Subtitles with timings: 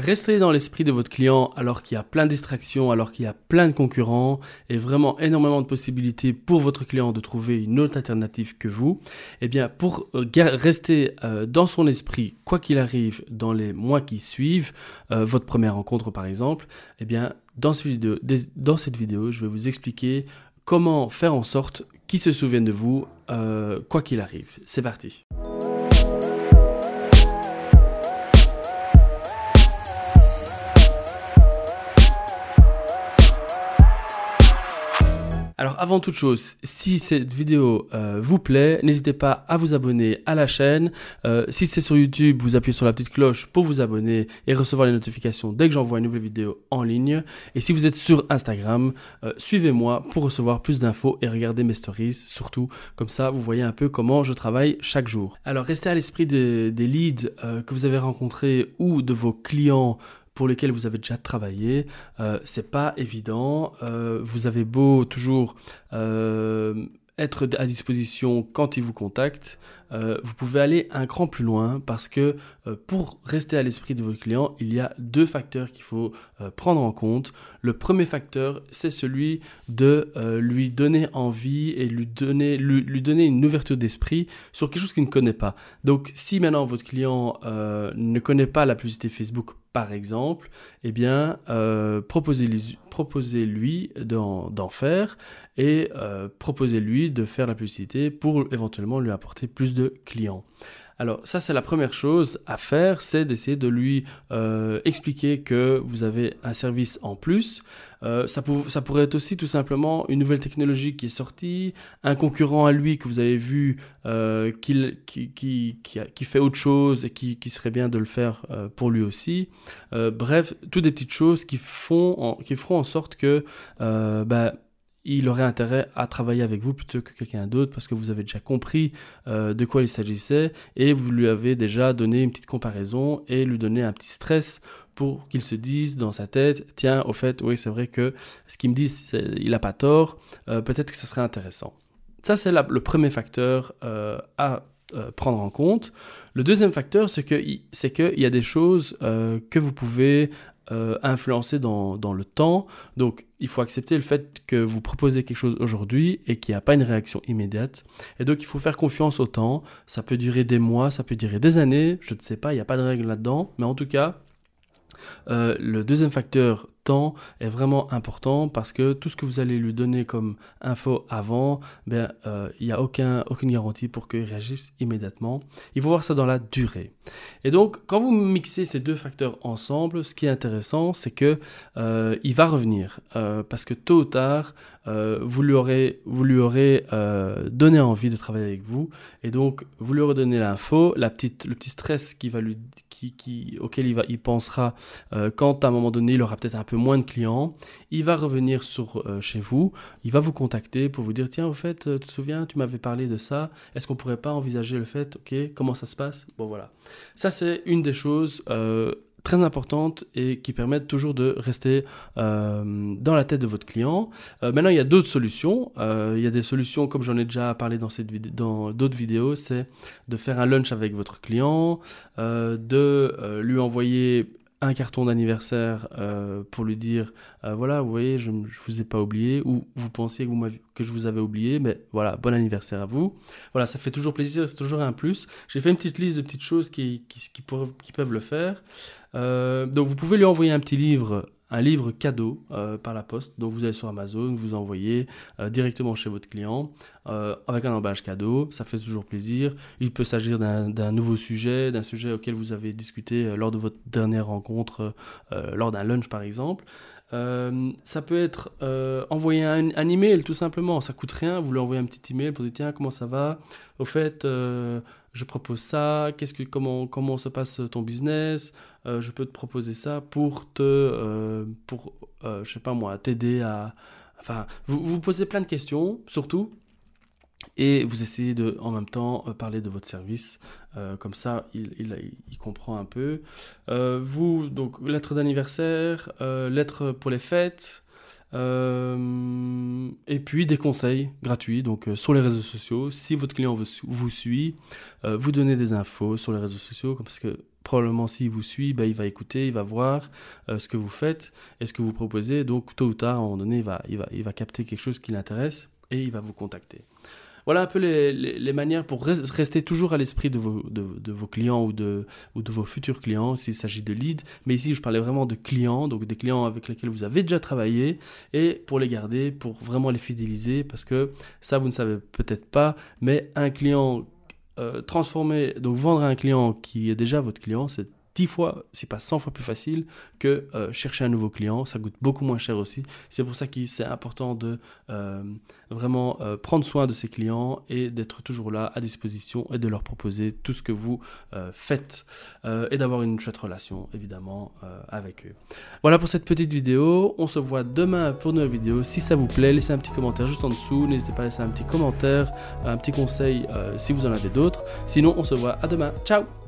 [0.00, 3.26] Restez dans l'esprit de votre client alors qu'il y a plein de distractions, alors qu'il
[3.26, 7.62] y a plein de concurrents et vraiment énormément de possibilités pour votre client de trouver
[7.62, 8.98] une autre alternative que vous.
[9.42, 14.00] Eh bien, pour euh, rester euh, dans son esprit, quoi qu'il arrive dans les mois
[14.00, 14.72] qui suivent,
[15.10, 16.66] euh, votre première rencontre par exemple,
[16.98, 17.72] eh bien, dans,
[18.56, 20.24] dans cette vidéo, je vais vous expliquer
[20.64, 23.06] comment faire en sorte qu'il se souvienne de vous,
[23.88, 24.58] quoi qu'il arrive.
[24.64, 25.26] C'est parti.
[35.60, 40.22] Alors avant toute chose, si cette vidéo euh, vous plaît, n'hésitez pas à vous abonner
[40.24, 40.90] à la chaîne.
[41.26, 44.54] Euh, si c'est sur YouTube, vous appuyez sur la petite cloche pour vous abonner et
[44.54, 47.22] recevoir les notifications dès que j'envoie une nouvelle vidéo en ligne.
[47.54, 51.74] Et si vous êtes sur Instagram, euh, suivez-moi pour recevoir plus d'infos et regarder mes
[51.74, 52.14] stories.
[52.14, 55.36] Surtout, comme ça, vous voyez un peu comment je travaille chaque jour.
[55.44, 57.28] Alors restez à l'esprit des leads
[57.66, 59.98] que vous avez rencontrés ou de vos clients
[60.40, 61.86] pour lesquels vous avez déjà travaillé.
[62.18, 63.74] Euh, c'est pas évident.
[63.82, 65.54] Euh, vous avez beau toujours
[65.92, 66.86] euh,
[67.18, 69.58] être à disposition quand ils vous contactent,
[69.90, 72.36] vous pouvez aller un cran plus loin parce que
[72.86, 76.12] pour rester à l'esprit de votre client, il y a deux facteurs qu'il faut
[76.54, 77.32] prendre en compte.
[77.60, 83.44] Le premier facteur, c'est celui de lui donner envie et lui donner, lui, donner une
[83.44, 85.56] ouverture d'esprit sur quelque chose qu'il ne connaît pas.
[85.82, 90.50] Donc si maintenant votre client ne connaît pas la publicité Facebook par exemple,
[90.84, 91.38] eh bien,
[92.08, 93.46] proposez-lui proposez
[93.96, 95.16] d'en faire
[95.56, 95.90] et
[96.38, 100.44] proposez-lui de faire la publicité pour éventuellement lui apporter plus de clients.
[101.00, 105.80] Alors ça c'est la première chose à faire, c'est d'essayer de lui euh, expliquer que
[105.82, 107.62] vous avez un service en plus.
[108.02, 112.66] Euh, ça, pourrait être aussi tout simplement une nouvelle technologie qui est sortie, un concurrent
[112.66, 115.78] à lui que vous avez vu euh, qui,
[116.22, 118.44] fait autre chose et qui, serait bien de le faire
[118.76, 119.48] pour lui aussi.
[119.92, 123.42] bref, toutes des petites choses qui, font qui feront en sorte que...
[123.78, 124.52] Bah,
[125.04, 128.22] il aurait intérêt à travailler avec vous plutôt que quelqu'un d'autre parce que vous avez
[128.22, 128.92] déjà compris
[129.26, 133.44] euh, de quoi il s'agissait et vous lui avez déjà donné une petite comparaison et
[133.44, 134.60] lui donné un petit stress
[134.94, 138.14] pour qu'il se dise dans sa tête tiens au fait oui c'est vrai que
[138.46, 138.92] ce qu'il me dit
[139.38, 140.18] il n'a pas tort
[140.48, 141.72] euh, peut-être que ce serait intéressant
[142.22, 144.64] ça c'est le premier facteur euh, à
[145.14, 145.92] prendre en compte.
[146.34, 147.62] Le deuxième facteur, c'est qu'il
[148.20, 150.30] y a des choses que vous pouvez
[150.72, 152.66] euh, influencer dans, dans, le temps.
[152.96, 156.56] Donc, il faut accepter le fait que vous proposez quelque chose aujourd'hui et qu'il n'y
[156.56, 157.84] a pas une réaction immédiate.
[158.18, 159.62] Et donc, il faut faire confiance au temps.
[159.86, 161.98] Ça peut durer des mois, ça peut durer des années.
[162.00, 163.52] Je ne sais pas, il n'y a pas de règle là-dedans.
[163.58, 164.20] Mais en tout cas,
[165.28, 169.58] euh, le deuxième facteur temps est vraiment important parce que tout ce que vous allez
[169.58, 174.22] lui donner comme info avant, ben, euh, il n'y a aucun, aucune garantie pour qu'il
[174.22, 175.40] réagisse immédiatement.
[175.74, 176.92] Il faut voir ça dans la durée.
[177.44, 181.38] Et donc, quand vous mixez ces deux facteurs ensemble, ce qui est intéressant, c'est que
[181.76, 183.00] euh, il va revenir
[183.48, 184.54] parce que tôt ou tard,
[184.86, 186.84] vous lui aurez, vous lui aurez
[187.50, 188.90] donné envie de travailler avec vous
[189.22, 192.56] et donc vous lui aurez donné l'info, la petite, le petit stress qui va lui,
[193.60, 194.74] auquel il va, il pensera
[195.36, 197.56] quand à un moment donné il aura peut-être un peu moins de clients,
[197.90, 199.72] il va revenir sur euh, chez vous,
[200.04, 202.58] il va vous contacter pour vous dire tiens au fait euh, tu te souviens tu
[202.58, 205.96] m'avais parlé de ça, est-ce qu'on pourrait pas envisager le fait ok comment ça se
[205.96, 206.26] passe?
[206.38, 206.72] Bon voilà.
[207.14, 211.84] Ça c'est une des choses euh, très importantes et qui permettent toujours de rester
[212.16, 214.10] dans la tête de votre client.
[214.42, 215.72] maintenant, il y a d'autres solutions.
[215.78, 219.34] il y a des solutions, comme j'en ai déjà parlé dans, cette dans d'autres vidéos,
[219.34, 219.66] c'est
[220.08, 221.80] de faire un lunch avec votre client,
[222.18, 227.12] de lui envoyer un carton d'anniversaire euh, pour lui dire
[227.44, 230.48] euh, voilà vous voyez je, ne vous ai pas oublié ou vous pensiez que, vous
[230.74, 233.16] que je vous avais oublié mais voilà bon anniversaire à vous.
[233.54, 235.26] Voilà ça fait toujours plaisir c'est toujours un plus.
[235.48, 237.04] J'ai fait une petite liste de petites choses qui,
[237.46, 238.62] peuvent le faire.
[239.14, 243.02] Euh, donc vous pouvez lui envoyer un petit livre un livre cadeau euh, par la
[243.02, 243.38] poste.
[243.38, 245.06] Donc vous allez sur Amazon, vous envoyez
[245.38, 246.70] euh, directement chez votre client
[247.06, 248.48] euh, avec un emballage cadeau.
[248.50, 249.54] Ça fait toujours plaisir.
[249.80, 253.76] Il peut s'agir d'un nouveau sujet, d'un sujet auquel vous avez discuté lors de votre
[253.86, 254.94] dernière rencontre,
[255.54, 256.64] lors d'un lunch par exemple.
[257.12, 261.58] Euh, ça peut être euh, envoyer un, email tout simplement, ça coûte rien, vous lui
[261.58, 263.40] envoyez un petit email pour dire tiens comment ça va,
[263.80, 264.80] au fait euh,
[265.12, 268.52] je propose ça, qu'est-ce que comment comment se passe ton business,
[268.84, 273.74] je peux te proposer ça pour te pour je sais pas moi t'aider à
[274.20, 276.52] enfin vous vous posez plein de questions surtout
[277.56, 280.38] et vous essayez de en même temps euh, parler de votre service
[280.76, 281.68] euh, comme ça il,
[282.38, 283.22] comprend un peu
[283.68, 287.82] euh, vous donc lettre d'anniversaire lettre pour les fêtes
[288.32, 294.54] et puis des conseils gratuits donc sur les réseaux sociaux si votre client vous, suit
[295.04, 298.86] vous donnez des infos sur les réseaux sociaux parce que probablement s'il vous suit, bah,
[298.86, 300.10] il va écouter, il va voir
[300.48, 302.42] ce que vous faites et ce que vous proposez.
[302.42, 305.68] Donc tôt ou tard, à un moment donné, il va capter quelque chose qui l'intéresse
[305.90, 306.82] et il va vous contacter.
[307.50, 312.06] Voilà un peu les, manières pour rester toujours à l'esprit de vos, clients ou de,
[312.36, 314.22] vos futurs clients s'il s'agit de leads.
[314.46, 317.40] Mais ici, je parlais vraiment de clients, donc des clients avec lesquels vous avez déjà
[317.40, 317.98] travaillé
[318.34, 321.10] et pour les garder, pour vraiment les fidéliser parce que
[321.40, 324.06] ça, vous ne savez peut-être pas, mais un client
[324.60, 327.88] euh, transformer, donc vendre un client qui est déjà votre client, c'est
[328.20, 329.86] 10 fois, c'est pas 100 fois plus facile
[330.18, 331.64] que euh, chercher un nouveau client.
[331.64, 332.82] Ça coûte beaucoup moins cher aussi.
[333.08, 334.58] C'est pour ça que c'est important de
[334.90, 335.22] euh,
[335.70, 339.68] vraiment euh, prendre soin de ses clients et d'être toujours là à disposition et de
[339.68, 341.00] leur proposer tout ce que vous
[341.52, 342.04] faites
[342.70, 344.52] et d'avoir une chouette relation évidemment
[344.88, 345.34] avec eux.
[345.82, 347.14] Voilà pour cette petite vidéo.
[347.18, 348.82] On se voit demain pour une nouvelle vidéo.
[348.82, 350.86] Si ça vous plaît, laissez un petit commentaire juste en dessous.
[350.86, 352.30] N'hésitez pas à laisser un petit commentaire,
[352.64, 353.46] un petit conseil
[353.78, 354.62] si vous en avez d'autres.
[354.86, 355.92] Sinon, on se voit à demain.
[356.04, 356.39] Ciao